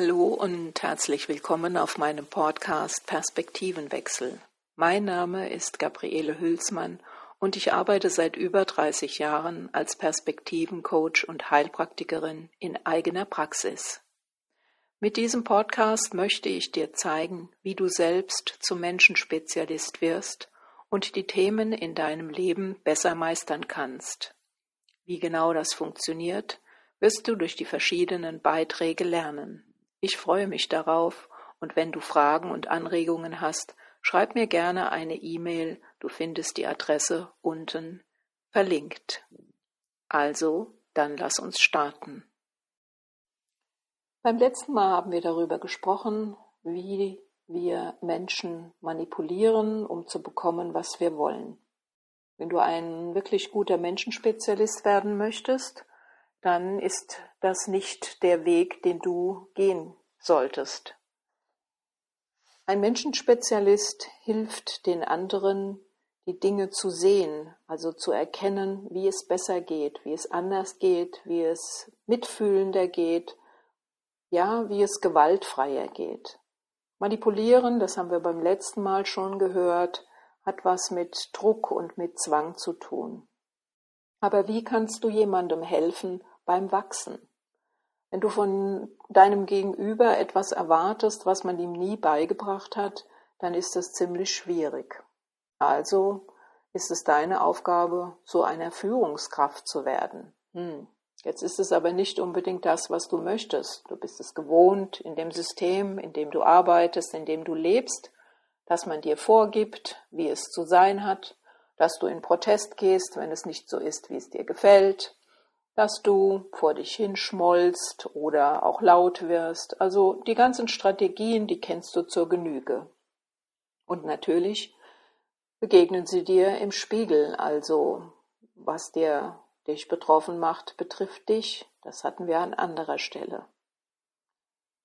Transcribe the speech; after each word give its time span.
Hallo 0.00 0.26
und 0.26 0.80
herzlich 0.80 1.28
willkommen 1.28 1.76
auf 1.76 1.98
meinem 1.98 2.24
Podcast 2.24 3.04
Perspektivenwechsel. 3.08 4.40
Mein 4.76 5.04
Name 5.04 5.50
ist 5.50 5.80
Gabriele 5.80 6.38
Hülsmann 6.38 7.00
und 7.40 7.56
ich 7.56 7.72
arbeite 7.72 8.08
seit 8.08 8.36
über 8.36 8.64
30 8.64 9.18
Jahren 9.18 9.68
als 9.74 9.96
Perspektivencoach 9.96 11.26
und 11.26 11.50
Heilpraktikerin 11.50 12.48
in 12.60 12.78
eigener 12.86 13.24
Praxis. 13.24 14.00
Mit 15.00 15.16
diesem 15.16 15.42
Podcast 15.42 16.14
möchte 16.14 16.48
ich 16.48 16.70
dir 16.70 16.92
zeigen, 16.92 17.50
wie 17.62 17.74
du 17.74 17.88
selbst 17.88 18.56
zum 18.60 18.78
Menschenspezialist 18.78 20.00
wirst 20.00 20.48
und 20.90 21.16
die 21.16 21.26
Themen 21.26 21.72
in 21.72 21.96
deinem 21.96 22.30
Leben 22.30 22.76
besser 22.84 23.16
meistern 23.16 23.66
kannst. 23.66 24.36
Wie 25.06 25.18
genau 25.18 25.52
das 25.52 25.74
funktioniert, 25.74 26.60
wirst 27.00 27.26
du 27.26 27.34
durch 27.34 27.56
die 27.56 27.64
verschiedenen 27.64 28.40
Beiträge 28.40 29.02
lernen. 29.02 29.67
Ich 30.00 30.16
freue 30.16 30.46
mich 30.46 30.68
darauf 30.68 31.28
und 31.60 31.76
wenn 31.76 31.92
du 31.92 32.00
Fragen 32.00 32.50
und 32.50 32.68
Anregungen 32.68 33.40
hast, 33.40 33.74
schreib 34.00 34.34
mir 34.34 34.46
gerne 34.46 34.92
eine 34.92 35.16
E-Mail, 35.16 35.80
du 35.98 36.08
findest 36.08 36.56
die 36.56 36.66
Adresse 36.66 37.32
unten 37.40 38.04
verlinkt. 38.50 39.26
Also, 40.08 40.74
dann 40.94 41.16
lass 41.16 41.38
uns 41.38 41.60
starten. 41.60 42.24
Beim 44.22 44.38
letzten 44.38 44.72
Mal 44.72 44.90
haben 44.90 45.10
wir 45.10 45.20
darüber 45.20 45.58
gesprochen, 45.58 46.36
wie 46.62 47.20
wir 47.46 47.96
Menschen 48.00 48.72
manipulieren, 48.80 49.86
um 49.86 50.06
zu 50.06 50.22
bekommen, 50.22 50.74
was 50.74 51.00
wir 51.00 51.16
wollen. 51.16 51.58
Wenn 52.36 52.48
du 52.48 52.58
ein 52.58 53.14
wirklich 53.14 53.50
guter 53.50 53.78
Menschenspezialist 53.78 54.84
werden 54.84 55.16
möchtest, 55.16 55.84
dann 56.40 56.78
ist 56.78 57.20
das 57.40 57.66
nicht 57.66 58.22
der 58.22 58.44
Weg, 58.44 58.82
den 58.82 59.00
du 59.00 59.48
gehen 59.54 59.94
solltest. 60.18 60.94
Ein 62.66 62.80
Menschenspezialist 62.80 64.08
hilft 64.24 64.86
den 64.86 65.02
anderen, 65.02 65.80
die 66.26 66.38
Dinge 66.38 66.68
zu 66.68 66.90
sehen, 66.90 67.54
also 67.66 67.92
zu 67.92 68.12
erkennen, 68.12 68.86
wie 68.90 69.08
es 69.08 69.26
besser 69.26 69.62
geht, 69.62 70.04
wie 70.04 70.12
es 70.12 70.30
anders 70.30 70.78
geht, 70.78 71.20
wie 71.24 71.42
es 71.42 71.90
mitfühlender 72.06 72.86
geht, 72.86 73.36
ja, 74.28 74.68
wie 74.68 74.82
es 74.82 75.00
gewaltfreier 75.00 75.88
geht. 75.88 76.38
Manipulieren, 76.98 77.80
das 77.80 77.96
haben 77.96 78.10
wir 78.10 78.20
beim 78.20 78.42
letzten 78.42 78.82
Mal 78.82 79.06
schon 79.06 79.38
gehört, 79.38 80.06
hat 80.44 80.64
was 80.64 80.90
mit 80.90 81.30
Druck 81.32 81.70
und 81.70 81.96
mit 81.96 82.18
Zwang 82.18 82.56
zu 82.56 82.72
tun. 82.74 83.27
Aber 84.20 84.48
wie 84.48 84.64
kannst 84.64 85.04
du 85.04 85.08
jemandem 85.08 85.62
helfen 85.62 86.24
beim 86.44 86.72
Wachsen? 86.72 87.18
Wenn 88.10 88.20
du 88.20 88.28
von 88.28 88.90
deinem 89.08 89.46
Gegenüber 89.46 90.18
etwas 90.18 90.52
erwartest, 90.52 91.26
was 91.26 91.44
man 91.44 91.58
ihm 91.58 91.72
nie 91.72 91.96
beigebracht 91.96 92.76
hat, 92.76 93.06
dann 93.38 93.54
ist 93.54 93.76
das 93.76 93.92
ziemlich 93.92 94.34
schwierig. 94.34 95.04
Also 95.58 96.26
ist 96.72 96.90
es 96.90 97.04
deine 97.04 97.42
Aufgabe, 97.42 98.16
so 98.24 98.42
einer 98.42 98.70
Führungskraft 98.70 99.66
zu 99.66 99.84
werden. 99.84 100.32
Hm. 100.52 100.88
Jetzt 101.24 101.42
ist 101.42 101.58
es 101.58 101.72
aber 101.72 101.92
nicht 101.92 102.20
unbedingt 102.20 102.64
das, 102.64 102.90
was 102.90 103.08
du 103.08 103.18
möchtest. 103.18 103.84
Du 103.90 103.96
bist 103.96 104.20
es 104.20 104.34
gewohnt, 104.34 105.00
in 105.00 105.16
dem 105.16 105.32
System, 105.32 105.98
in 105.98 106.12
dem 106.12 106.30
du 106.30 106.42
arbeitest, 106.42 107.12
in 107.12 107.26
dem 107.26 107.44
du 107.44 107.54
lebst, 107.54 108.12
dass 108.66 108.86
man 108.86 109.00
dir 109.00 109.16
vorgibt, 109.16 110.00
wie 110.10 110.28
es 110.28 110.44
zu 110.44 110.64
sein 110.64 111.04
hat, 111.04 111.36
dass 111.78 111.98
du 111.98 112.06
in 112.06 112.20
Protest 112.20 112.76
gehst, 112.76 113.16
wenn 113.16 113.30
es 113.30 113.46
nicht 113.46 113.70
so 113.70 113.78
ist, 113.78 114.10
wie 114.10 114.16
es 114.16 114.30
dir 114.30 114.44
gefällt, 114.44 115.16
dass 115.74 116.02
du 116.02 116.48
vor 116.52 116.74
dich 116.74 116.96
hinschmollst 116.96 118.14
oder 118.14 118.66
auch 118.66 118.82
laut 118.82 119.28
wirst. 119.28 119.80
Also 119.80 120.14
die 120.26 120.34
ganzen 120.34 120.66
Strategien, 120.66 121.46
die 121.46 121.60
kennst 121.60 121.94
du 121.94 122.02
zur 122.02 122.28
Genüge. 122.28 122.90
Und 123.86 124.04
natürlich 124.04 124.74
begegnen 125.60 126.04
sie 126.04 126.24
dir 126.24 126.58
im 126.58 126.72
Spiegel, 126.72 127.36
also 127.36 128.12
was 128.56 128.90
dir 128.90 129.38
dich 129.68 129.86
betroffen 129.86 130.40
macht, 130.40 130.76
betrifft 130.76 131.28
dich. 131.28 131.64
Das 131.82 132.02
hatten 132.02 132.26
wir 132.26 132.40
an 132.40 132.54
anderer 132.54 132.98
Stelle. 132.98 133.46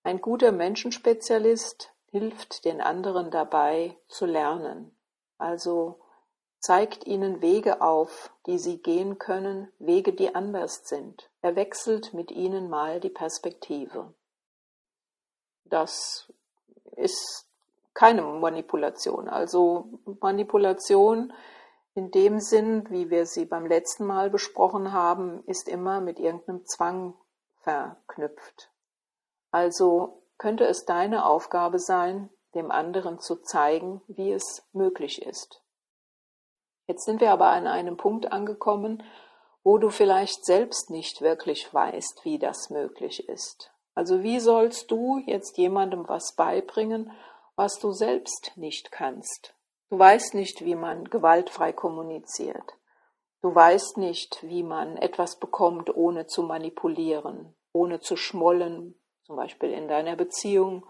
Ein 0.04 0.22
guter 0.22 0.52
Menschenspezialist 0.52 1.92
hilft 2.12 2.66
den 2.66 2.82
anderen 2.82 3.32
dabei 3.32 3.98
zu 4.08 4.28
lernen, 4.28 4.96
also 5.40 6.03
zeigt 6.64 7.06
ihnen 7.06 7.42
Wege 7.42 7.82
auf, 7.82 8.32
die 8.46 8.58
sie 8.58 8.78
gehen 8.78 9.20
können, 9.20 9.70
Wege, 9.80 10.14
die 10.14 10.34
anders 10.34 10.84
sind. 10.86 11.30
Er 11.42 11.58
wechselt 11.58 12.14
mit 12.14 12.32
ihnen 12.32 12.70
mal 12.70 13.02
die 13.02 13.10
Perspektive. 13.10 14.14
Das 15.66 16.32
ist 16.96 17.50
keine 17.94 18.22
Manipulation. 18.22 19.28
Also 19.28 20.00
Manipulation 20.22 21.34
in 21.96 22.12
dem 22.12 22.40
Sinn, 22.40 22.90
wie 22.90 23.10
wir 23.10 23.26
sie 23.26 23.44
beim 23.44 23.66
letzten 23.66 24.06
Mal 24.06 24.30
besprochen 24.30 24.94
haben, 24.94 25.44
ist 25.46 25.68
immer 25.68 26.00
mit 26.00 26.18
irgendeinem 26.18 26.66
Zwang 26.66 27.14
verknüpft. 27.60 28.72
Also 29.52 30.24
könnte 30.38 30.66
es 30.66 30.86
deine 30.86 31.26
Aufgabe 31.26 31.78
sein, 31.78 32.30
dem 32.56 32.72
anderen 32.72 33.20
zu 33.20 33.36
zeigen, 33.36 34.02
wie 34.08 34.32
es 34.32 34.66
möglich 34.72 35.22
ist. 35.22 35.63
Jetzt 36.88 37.06
sind 37.06 37.22
wir 37.22 37.32
aber 37.32 37.48
an 37.48 37.68
einem 37.68 37.98
Punkt 37.98 38.32
angekommen, 38.32 39.04
wo 39.64 39.78
du 39.78 39.90
vielleicht 39.90 40.46
selbst 40.46 40.90
nicht 40.90 41.22
wirklich 41.22 41.74
weißt, 41.74 42.26
wie 42.26 42.38
das 42.38 42.70
möglich 42.70 43.28
ist. 43.30 43.72
Also 43.96 44.24
wie 44.24 44.40
sollst 44.40 44.92
du 44.92 45.20
jetzt 45.26 45.58
jemandem 45.58 46.08
was 46.08 46.36
beibringen, 46.36 47.12
was 47.56 47.80
du 47.80 47.92
selbst 47.92 48.52
nicht 48.56 48.92
kannst? 48.92 49.54
Du 49.90 50.00
weißt 50.00 50.34
nicht, 50.34 50.66
wie 50.66 50.76
man 50.76 51.06
gewaltfrei 51.06 51.72
kommuniziert. 51.72 52.74
Du 53.42 53.54
weißt 53.54 53.98
nicht, 53.98 54.42
wie 54.42 54.64
man 54.64 54.98
etwas 54.98 55.38
bekommt, 55.38 55.96
ohne 55.96 56.26
zu 56.28 56.44
manipulieren, 56.44 57.54
ohne 57.74 58.00
zu 58.00 58.16
schmollen, 58.16 58.96
zum 59.24 59.36
Beispiel 59.36 59.72
in 59.72 59.88
deiner 59.88 60.16
Beziehung. 60.16 60.86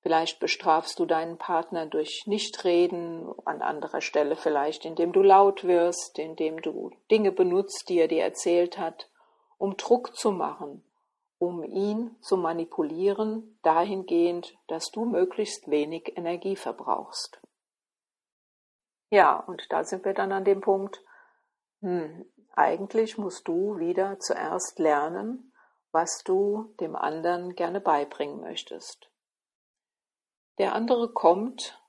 Vielleicht 0.00 0.38
bestrafst 0.38 0.98
du 1.00 1.06
deinen 1.06 1.38
Partner 1.38 1.86
durch 1.86 2.24
Nichtreden, 2.26 3.32
an 3.44 3.62
anderer 3.62 4.00
Stelle 4.00 4.36
vielleicht, 4.36 4.84
indem 4.84 5.12
du 5.12 5.22
laut 5.22 5.64
wirst, 5.64 6.18
indem 6.18 6.62
du 6.62 6.92
Dinge 7.10 7.32
benutzt, 7.32 7.88
die 7.88 7.98
er 7.98 8.08
dir 8.08 8.22
erzählt 8.22 8.78
hat, 8.78 9.10
um 9.58 9.76
Druck 9.76 10.14
zu 10.16 10.30
machen, 10.30 10.84
um 11.38 11.64
ihn 11.64 12.16
zu 12.20 12.36
manipulieren, 12.36 13.58
dahingehend, 13.62 14.56
dass 14.68 14.90
du 14.90 15.04
möglichst 15.04 15.68
wenig 15.68 16.16
Energie 16.16 16.56
verbrauchst. 16.56 17.40
Ja, 19.10 19.36
und 19.40 19.72
da 19.72 19.84
sind 19.84 20.04
wir 20.04 20.14
dann 20.14 20.32
an 20.32 20.44
dem 20.44 20.60
Punkt, 20.60 21.02
hm, 21.80 22.24
eigentlich 22.54 23.18
musst 23.18 23.48
du 23.48 23.78
wieder 23.78 24.18
zuerst 24.20 24.78
lernen, 24.78 25.52
was 25.90 26.22
du 26.24 26.74
dem 26.80 26.94
anderen 26.94 27.54
gerne 27.54 27.80
beibringen 27.80 28.40
möchtest. 28.40 29.10
Der 30.58 30.74
andere 30.74 31.08
kommt, 31.08 31.80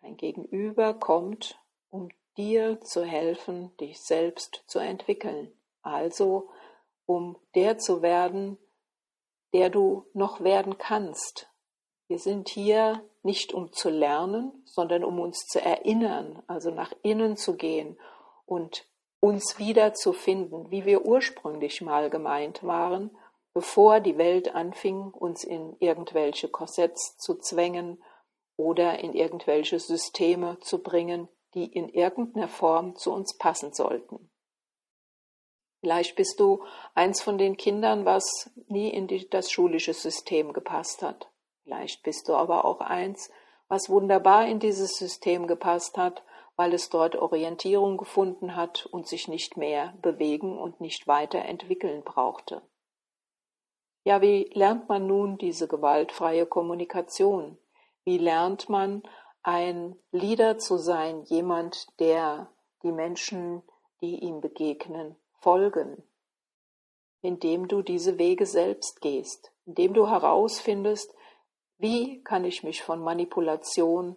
dein 0.00 0.16
Gegenüber 0.16 0.94
kommt, 0.94 1.60
um 1.90 2.08
dir 2.36 2.80
zu 2.80 3.04
helfen, 3.04 3.76
dich 3.78 4.00
selbst 4.00 4.62
zu 4.66 4.78
entwickeln. 4.78 5.52
Also, 5.82 6.50
um 7.04 7.36
der 7.54 7.78
zu 7.78 8.00
werden, 8.00 8.58
der 9.52 9.70
du 9.70 10.06
noch 10.14 10.40
werden 10.40 10.78
kannst. 10.78 11.48
Wir 12.06 12.18
sind 12.18 12.48
hier 12.48 13.02
nicht 13.22 13.52
um 13.52 13.72
zu 13.72 13.90
lernen, 13.90 14.62
sondern 14.66 15.04
um 15.04 15.18
uns 15.18 15.46
zu 15.46 15.60
erinnern, 15.60 16.42
also 16.46 16.70
nach 16.70 16.92
innen 17.02 17.36
zu 17.36 17.56
gehen 17.56 17.98
und 18.46 18.86
uns 19.20 19.58
wieder 19.58 19.94
zu 19.94 20.12
finden, 20.12 20.70
wie 20.70 20.84
wir 20.84 21.04
ursprünglich 21.04 21.80
mal 21.80 22.08
gemeint 22.10 22.62
waren, 22.64 23.16
bevor 23.52 24.00
die 24.00 24.16
Welt 24.16 24.54
anfing, 24.54 25.10
uns 25.10 25.44
in 25.44 25.76
irgendwelche 25.78 26.48
Korsetts 26.48 27.16
zu 27.18 27.34
zwängen 27.36 28.02
oder 28.56 28.98
in 29.00 29.14
irgendwelche 29.14 29.78
Systeme 29.78 30.58
zu 30.60 30.82
bringen, 30.82 31.28
die 31.54 31.64
in 31.64 31.88
irgendeiner 31.88 32.48
Form 32.48 32.96
zu 32.96 33.12
uns 33.12 33.36
passen 33.36 33.72
sollten. 33.72 34.30
Vielleicht 35.80 36.14
bist 36.14 36.38
du 36.38 36.64
eins 36.94 37.20
von 37.20 37.38
den 37.38 37.56
Kindern, 37.56 38.04
was 38.04 38.50
nie 38.68 38.88
in 38.88 39.08
die, 39.08 39.28
das 39.28 39.50
schulische 39.50 39.94
System 39.94 40.52
gepasst 40.52 41.02
hat. 41.02 41.28
Vielleicht 41.64 42.02
bist 42.04 42.28
du 42.28 42.34
aber 42.34 42.64
auch 42.64 42.80
eins, 42.80 43.30
was 43.68 43.88
wunderbar 43.88 44.46
in 44.46 44.60
dieses 44.60 44.92
System 44.92 45.46
gepasst 45.46 45.96
hat, 45.96 46.22
weil 46.56 46.74
es 46.74 46.90
dort 46.90 47.16
Orientierung 47.16 47.96
gefunden 47.96 48.54
hat 48.54 48.86
und 48.86 49.08
sich 49.08 49.26
nicht 49.26 49.56
mehr 49.56 49.94
bewegen 50.02 50.58
und 50.58 50.80
nicht 50.80 51.08
weiterentwickeln 51.08 52.02
brauchte. 52.04 52.62
Ja, 54.04 54.20
wie 54.20 54.50
lernt 54.52 54.88
man 54.88 55.06
nun 55.06 55.38
diese 55.38 55.68
gewaltfreie 55.68 56.46
Kommunikation? 56.46 57.58
Wie 58.04 58.18
lernt 58.18 58.68
man 58.68 59.02
ein 59.42 59.96
Leader 60.10 60.58
zu 60.58 60.76
sein, 60.76 61.22
jemand, 61.22 61.86
der 61.98 62.50
die 62.82 62.92
Menschen, 62.92 63.62
die 64.00 64.20
ihm 64.20 64.40
begegnen, 64.40 65.16
folgen? 65.40 66.02
indem 67.22 67.68
du 67.68 67.82
diese 67.82 68.18
Wege 68.18 68.46
selbst 68.46 69.00
gehst, 69.00 69.52
indem 69.64 69.94
du 69.94 70.08
herausfindest, 70.08 71.14
wie 71.78 72.22
kann 72.22 72.44
ich 72.44 72.64
mich 72.64 72.82
von 72.82 73.00
Manipulation 73.00 74.16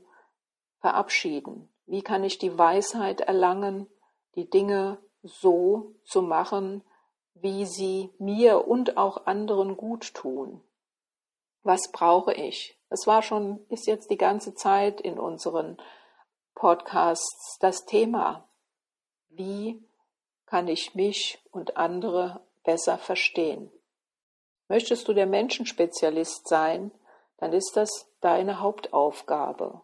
verabschieden, 0.80 1.70
wie 1.86 2.02
kann 2.02 2.24
ich 2.24 2.40
die 2.40 2.58
Weisheit 2.58 3.22
erlangen, 3.22 3.88
die 4.36 4.50
Dinge 4.50 4.98
so 5.22 5.96
zu 6.04 6.22
machen, 6.22 6.84
wie 7.36 7.66
sie 7.66 8.12
mir 8.18 8.68
und 8.68 8.98
auch 8.98 9.26
anderen 9.28 9.78
gut 9.78 10.14
tun. 10.14 10.62
Was 11.66 11.92
brauche 11.92 12.32
ich? 12.32 12.78
Es 12.92 13.08
war 13.08 13.24
schon, 13.24 13.66
ist 13.70 13.88
jetzt 13.88 14.12
die 14.12 14.20
ganze 14.20 14.54
Zeit 14.54 15.02
in 15.02 15.18
unseren 15.18 15.78
Podcasts 16.54 17.58
das 17.60 17.86
Thema. 17.86 18.48
Wie 19.30 19.84
kann 20.46 20.68
ich 20.68 20.94
mich 20.94 21.40
und 21.50 21.76
andere 21.76 22.42
besser 22.64 23.00
verstehen? 23.00 23.72
Möchtest 24.68 25.08
du 25.08 25.14
der 25.14 25.26
Menschenspezialist 25.26 26.48
sein, 26.48 26.92
dann 27.38 27.52
ist 27.52 27.72
das 27.76 28.12
deine 28.22 28.60
Hauptaufgabe. 28.60 29.82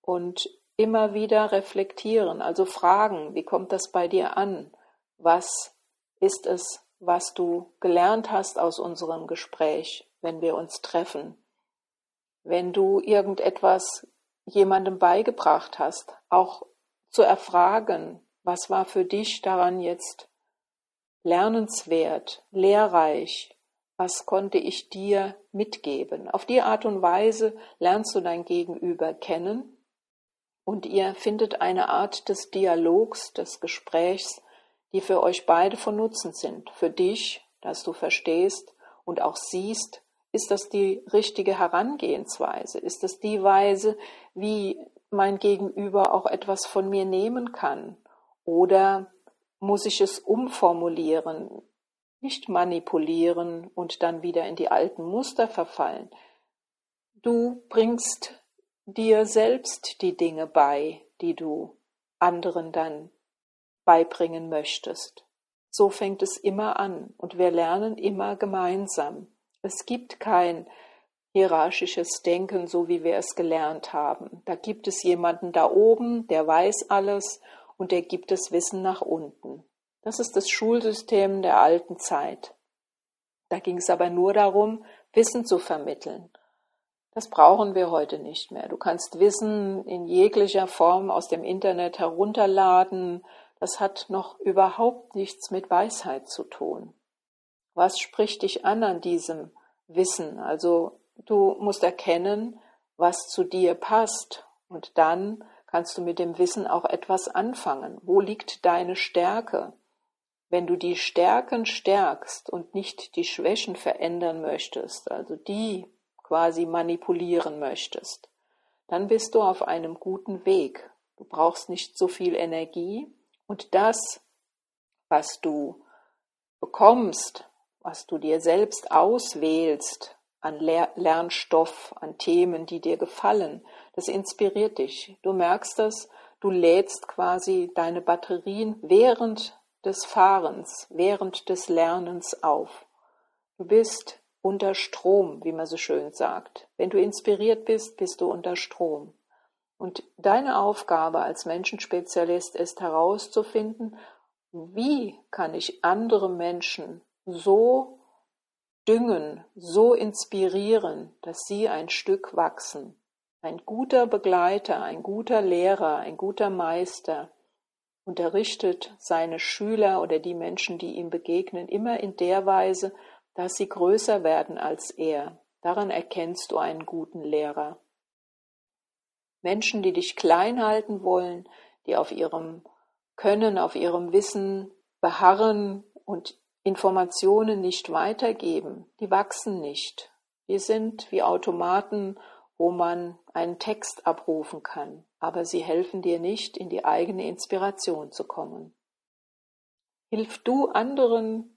Und 0.00 0.48
immer 0.78 1.12
wieder 1.12 1.52
reflektieren, 1.52 2.40
also 2.40 2.64
fragen, 2.64 3.34
wie 3.34 3.44
kommt 3.44 3.70
das 3.72 3.92
bei 3.92 4.08
dir 4.08 4.38
an? 4.38 4.72
Was 5.18 5.76
ist 6.20 6.46
es, 6.46 6.82
was 7.00 7.34
du 7.34 7.70
gelernt 7.80 8.30
hast 8.30 8.58
aus 8.58 8.78
unserem 8.78 9.26
Gespräch, 9.26 10.08
wenn 10.22 10.40
wir 10.40 10.54
uns 10.56 10.80
treffen? 10.80 11.36
Wenn 12.44 12.72
du 12.72 13.00
irgendetwas 13.00 14.06
jemandem 14.46 14.98
beigebracht 14.98 15.78
hast, 15.78 16.14
auch 16.28 16.62
zu 17.10 17.22
erfragen, 17.22 18.26
was 18.42 18.70
war 18.70 18.84
für 18.84 19.04
dich 19.04 19.42
daran 19.42 19.80
jetzt 19.80 20.28
lernenswert, 21.22 22.44
lehrreich, 22.50 23.56
was 23.96 24.26
konnte 24.26 24.58
ich 24.58 24.88
dir 24.88 25.36
mitgeben. 25.52 26.28
Auf 26.28 26.44
die 26.44 26.60
Art 26.60 26.84
und 26.84 27.02
Weise 27.02 27.56
lernst 27.78 28.14
du 28.14 28.20
dein 28.20 28.44
Gegenüber 28.44 29.14
kennen 29.14 29.76
und 30.64 30.86
ihr 30.86 31.14
findet 31.14 31.60
eine 31.60 31.88
Art 31.88 32.28
des 32.28 32.50
Dialogs, 32.50 33.32
des 33.32 33.60
Gesprächs, 33.60 34.42
die 34.92 35.00
für 35.00 35.22
euch 35.22 35.46
beide 35.46 35.76
von 35.76 35.96
Nutzen 35.96 36.32
sind. 36.32 36.70
Für 36.70 36.90
dich, 36.90 37.46
dass 37.60 37.82
du 37.82 37.92
verstehst 37.92 38.74
und 39.04 39.20
auch 39.20 39.36
siehst, 39.36 40.02
ist 40.32 40.50
das 40.50 40.70
die 40.70 41.04
richtige 41.12 41.58
Herangehensweise? 41.58 42.78
Ist 42.78 43.02
das 43.02 43.20
die 43.20 43.42
Weise, 43.42 43.98
wie 44.34 44.78
mein 45.10 45.38
Gegenüber 45.38 46.14
auch 46.14 46.26
etwas 46.26 46.66
von 46.66 46.88
mir 46.88 47.04
nehmen 47.04 47.52
kann? 47.52 47.96
Oder 48.44 49.12
muss 49.60 49.84
ich 49.84 50.00
es 50.00 50.18
umformulieren, 50.18 51.62
nicht 52.20 52.48
manipulieren 52.48 53.70
und 53.74 54.02
dann 54.02 54.22
wieder 54.22 54.46
in 54.46 54.56
die 54.56 54.68
alten 54.68 55.04
Muster 55.04 55.48
verfallen? 55.48 56.10
Du 57.14 57.62
bringst 57.68 58.42
dir 58.86 59.26
selbst 59.26 60.02
die 60.02 60.16
Dinge 60.16 60.46
bei, 60.46 61.02
die 61.20 61.34
du 61.34 61.76
anderen 62.18 62.72
dann 62.72 63.10
beibringen 63.84 64.48
möchtest. 64.48 65.24
So 65.70 65.90
fängt 65.90 66.22
es 66.22 66.36
immer 66.36 66.78
an 66.78 67.14
und 67.16 67.38
wir 67.38 67.50
lernen 67.50 67.96
immer 67.96 68.36
gemeinsam. 68.36 69.31
Es 69.62 69.86
gibt 69.86 70.18
kein 70.18 70.66
hierarchisches 71.32 72.22
Denken, 72.22 72.66
so 72.66 72.88
wie 72.88 73.04
wir 73.04 73.16
es 73.16 73.34
gelernt 73.34 73.92
haben. 73.92 74.42
Da 74.44 74.54
gibt 74.54 74.86
es 74.88 75.02
jemanden 75.02 75.52
da 75.52 75.70
oben, 75.70 76.26
der 76.26 76.46
weiß 76.46 76.90
alles 76.90 77.40
und 77.76 77.92
der 77.92 78.02
gibt 78.02 78.30
das 78.30 78.52
Wissen 78.52 78.82
nach 78.82 79.00
unten. 79.00 79.64
Das 80.02 80.18
ist 80.18 80.36
das 80.36 80.50
Schulsystem 80.50 81.42
der 81.42 81.60
alten 81.60 81.98
Zeit. 81.98 82.54
Da 83.48 83.60
ging 83.60 83.78
es 83.78 83.88
aber 83.88 84.10
nur 84.10 84.32
darum, 84.32 84.84
Wissen 85.12 85.46
zu 85.46 85.58
vermitteln. 85.58 86.30
Das 87.14 87.28
brauchen 87.28 87.74
wir 87.74 87.90
heute 87.90 88.18
nicht 88.18 88.50
mehr. 88.50 88.68
Du 88.68 88.76
kannst 88.76 89.18
Wissen 89.20 89.84
in 89.86 90.06
jeglicher 90.06 90.66
Form 90.66 91.10
aus 91.10 91.28
dem 91.28 91.44
Internet 91.44 91.98
herunterladen. 91.98 93.24
Das 93.60 93.80
hat 93.80 94.06
noch 94.08 94.40
überhaupt 94.40 95.14
nichts 95.14 95.50
mit 95.50 95.70
Weisheit 95.70 96.28
zu 96.28 96.44
tun. 96.44 96.94
Was 97.74 97.98
spricht 97.98 98.42
dich 98.42 98.64
an 98.64 98.84
an 98.84 99.00
diesem 99.00 99.50
Wissen? 99.88 100.38
Also 100.38 101.00
du 101.16 101.56
musst 101.58 101.82
erkennen, 101.82 102.60
was 102.96 103.28
zu 103.28 103.44
dir 103.44 103.74
passt 103.74 104.46
und 104.68 104.96
dann 104.98 105.44
kannst 105.66 105.96
du 105.96 106.02
mit 106.02 106.18
dem 106.18 106.38
Wissen 106.38 106.66
auch 106.66 106.84
etwas 106.84 107.28
anfangen. 107.28 107.98
Wo 108.02 108.20
liegt 108.20 108.64
deine 108.64 108.94
Stärke? 108.94 109.72
Wenn 110.50 110.66
du 110.66 110.76
die 110.76 110.96
Stärken 110.96 111.64
stärkst 111.64 112.50
und 112.50 112.74
nicht 112.74 113.16
die 113.16 113.24
Schwächen 113.24 113.74
verändern 113.74 114.42
möchtest, 114.42 115.10
also 115.10 115.34
die 115.34 115.86
quasi 116.18 116.66
manipulieren 116.66 117.58
möchtest, 117.58 118.28
dann 118.88 119.08
bist 119.08 119.34
du 119.34 119.40
auf 119.40 119.62
einem 119.62 119.98
guten 119.98 120.44
Weg. 120.44 120.90
Du 121.16 121.24
brauchst 121.24 121.70
nicht 121.70 121.96
so 121.96 122.06
viel 122.06 122.34
Energie 122.34 123.10
und 123.46 123.74
das, 123.74 124.20
was 125.08 125.40
du 125.40 125.82
bekommst, 126.60 127.48
was 127.82 128.06
du 128.06 128.18
dir 128.18 128.40
selbst 128.40 128.90
auswählst 128.90 130.16
an 130.40 130.58
Lernstoff, 130.58 131.94
an 132.00 132.18
Themen, 132.18 132.66
die 132.66 132.80
dir 132.80 132.96
gefallen, 132.96 133.64
das 133.94 134.08
inspiriert 134.08 134.78
dich. 134.78 135.16
Du 135.22 135.32
merkst 135.32 135.78
das, 135.78 136.08
du 136.40 136.50
lädst 136.50 137.06
quasi 137.06 137.70
deine 137.74 138.00
Batterien 138.00 138.76
während 138.82 139.56
des 139.84 140.04
Fahrens, 140.04 140.86
während 140.90 141.48
des 141.48 141.68
Lernens 141.68 142.42
auf. 142.42 142.86
Du 143.56 143.64
bist 143.64 144.20
unter 144.40 144.74
Strom, 144.74 145.44
wie 145.44 145.52
man 145.52 145.66
so 145.66 145.76
schön 145.76 146.12
sagt. 146.12 146.68
Wenn 146.76 146.90
du 146.90 147.00
inspiriert 147.00 147.64
bist, 147.64 147.96
bist 147.96 148.20
du 148.20 148.30
unter 148.30 148.56
Strom. 148.56 149.14
Und 149.78 150.02
deine 150.16 150.58
Aufgabe 150.58 151.20
als 151.20 151.44
Menschenspezialist 151.44 152.56
ist 152.56 152.80
herauszufinden, 152.80 153.96
wie 154.52 155.18
kann 155.30 155.54
ich 155.54 155.84
andere 155.84 156.28
Menschen 156.28 157.00
so 157.26 158.00
düngen, 158.86 159.44
so 159.54 159.94
inspirieren, 159.94 161.14
dass 161.22 161.44
sie 161.46 161.68
ein 161.68 161.88
Stück 161.88 162.36
wachsen. 162.36 162.96
Ein 163.40 163.58
guter 163.64 164.06
Begleiter, 164.06 164.82
ein 164.82 165.02
guter 165.02 165.42
Lehrer, 165.42 165.96
ein 165.96 166.16
guter 166.16 166.50
Meister 166.50 167.30
unterrichtet 168.04 168.94
seine 168.98 169.38
Schüler 169.38 170.02
oder 170.02 170.18
die 170.18 170.34
Menschen, 170.34 170.78
die 170.78 170.96
ihm 170.96 171.10
begegnen, 171.10 171.68
immer 171.68 172.00
in 172.00 172.16
der 172.16 172.46
Weise, 172.46 172.92
dass 173.34 173.54
sie 173.54 173.68
größer 173.68 174.24
werden 174.24 174.58
als 174.58 174.90
er. 174.90 175.38
Daran 175.62 175.90
erkennst 175.90 176.50
du 176.50 176.58
einen 176.58 176.84
guten 176.84 177.22
Lehrer. 177.22 177.78
Menschen, 179.42 179.82
die 179.82 179.92
dich 179.92 180.16
klein 180.16 180.64
halten 180.64 181.02
wollen, 181.02 181.48
die 181.86 181.96
auf 181.96 182.12
ihrem 182.12 182.62
Können, 183.16 183.58
auf 183.58 183.76
ihrem 183.76 184.12
Wissen 184.12 184.72
beharren 185.00 185.84
und 186.04 186.41
Informationen 186.64 187.60
nicht 187.60 187.90
weitergeben, 187.90 188.86
die 189.00 189.10
wachsen 189.10 189.60
nicht. 189.60 190.12
Wir 190.46 190.60
sind 190.60 191.10
wie 191.10 191.22
Automaten, 191.22 192.18
wo 192.56 192.70
man 192.70 193.18
einen 193.32 193.58
Text 193.58 194.06
abrufen 194.06 194.62
kann, 194.62 195.04
aber 195.18 195.44
sie 195.44 195.60
helfen 195.60 196.02
dir 196.02 196.20
nicht, 196.20 196.56
in 196.56 196.68
die 196.68 196.84
eigene 196.84 197.26
Inspiration 197.26 198.12
zu 198.12 198.24
kommen. 198.24 198.74
Hilf 200.10 200.38
du 200.38 200.68
anderen, 200.68 201.56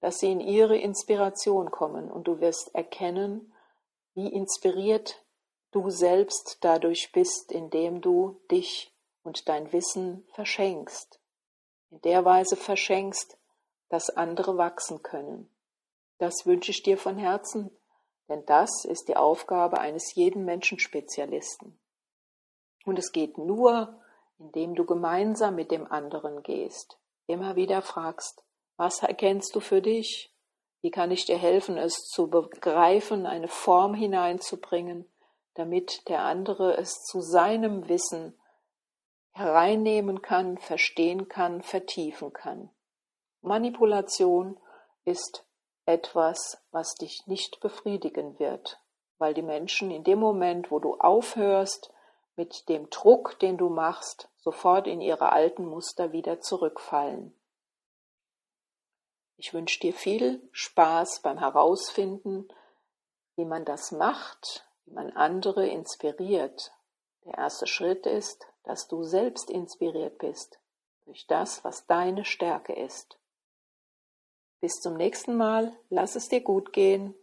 dass 0.00 0.18
sie 0.18 0.32
in 0.32 0.40
ihre 0.40 0.76
Inspiration 0.76 1.70
kommen 1.70 2.10
und 2.10 2.26
du 2.26 2.40
wirst 2.40 2.74
erkennen, 2.74 3.52
wie 4.14 4.28
inspiriert 4.28 5.24
du 5.70 5.90
selbst 5.90 6.58
dadurch 6.62 7.12
bist, 7.12 7.52
indem 7.52 8.00
du 8.00 8.40
dich 8.50 8.96
und 9.22 9.48
dein 9.48 9.72
Wissen 9.72 10.26
verschenkst. 10.32 11.20
In 11.90 12.00
der 12.00 12.24
Weise 12.24 12.56
verschenkst, 12.56 13.36
dass 13.90 14.08
andere 14.08 14.56
wachsen 14.56 15.02
können. 15.02 15.50
Das 16.16 16.46
wünsche 16.46 16.70
ich 16.70 16.82
dir 16.82 16.96
von 16.96 17.18
Herzen, 17.18 17.70
denn 18.28 18.46
das 18.46 18.84
ist 18.86 19.08
die 19.08 19.16
Aufgabe 19.16 19.78
eines 19.78 20.14
jeden 20.14 20.44
Menschenspezialisten. 20.44 21.78
Und 22.86 22.98
es 22.98 23.12
geht 23.12 23.36
nur, 23.36 24.00
indem 24.38 24.74
du 24.74 24.86
gemeinsam 24.86 25.54
mit 25.56 25.70
dem 25.70 25.86
anderen 25.90 26.42
gehst, 26.42 26.98
immer 27.26 27.56
wieder 27.56 27.82
fragst, 27.82 28.42
was 28.76 29.02
erkennst 29.02 29.54
du 29.54 29.60
für 29.60 29.82
dich? 29.82 30.34
Wie 30.80 30.90
kann 30.90 31.10
ich 31.10 31.26
dir 31.26 31.36
helfen, 31.36 31.76
es 31.76 32.06
zu 32.06 32.30
begreifen, 32.30 33.26
eine 33.26 33.48
Form 33.48 33.92
hineinzubringen, 33.92 35.04
damit 35.54 36.08
der 36.08 36.22
andere 36.22 36.78
es 36.78 37.02
zu 37.02 37.20
seinem 37.20 37.88
Wissen 37.88 38.40
hereinnehmen 39.32 40.22
kann, 40.22 40.58
verstehen 40.58 41.28
kann, 41.28 41.62
vertiefen 41.62 42.32
kann. 42.32 42.70
Manipulation 43.42 44.60
ist 45.04 45.46
etwas, 45.86 46.62
was 46.70 46.94
dich 46.94 47.26
nicht 47.26 47.60
befriedigen 47.60 48.38
wird, 48.38 48.80
weil 49.18 49.34
die 49.34 49.42
Menschen 49.42 49.90
in 49.90 50.04
dem 50.04 50.18
Moment, 50.18 50.70
wo 50.70 50.78
du 50.78 50.96
aufhörst 50.96 51.92
mit 52.36 52.68
dem 52.68 52.90
Druck, 52.90 53.38
den 53.38 53.56
du 53.56 53.68
machst, 53.68 54.28
sofort 54.36 54.86
in 54.86 55.00
ihre 55.00 55.32
alten 55.32 55.66
Muster 55.66 56.12
wieder 56.12 56.40
zurückfallen. 56.40 57.34
Ich 59.36 59.54
wünsche 59.54 59.80
dir 59.80 59.94
viel 59.94 60.46
Spaß 60.52 61.20
beim 61.22 61.38
Herausfinden, 61.38 62.46
wie 63.36 63.46
man 63.46 63.64
das 63.64 63.90
macht, 63.90 64.66
wie 64.84 64.92
man 64.92 65.10
andere 65.12 65.66
inspiriert. 65.66 66.72
Der 67.24 67.38
erste 67.38 67.66
Schritt 67.66 68.06
ist, 68.06 68.46
dass 68.64 68.86
du 68.86 69.02
selbst 69.02 69.50
inspiriert 69.50 70.18
bist 70.18 70.58
durch 71.06 71.26
das, 71.26 71.64
was 71.64 71.86
deine 71.86 72.24
Stärke 72.24 72.74
ist. 72.74 73.19
Bis 74.60 74.80
zum 74.80 74.94
nächsten 74.94 75.36
Mal, 75.36 75.72
lass 75.88 76.16
es 76.16 76.28
dir 76.28 76.42
gut 76.42 76.72
gehen 76.74 77.14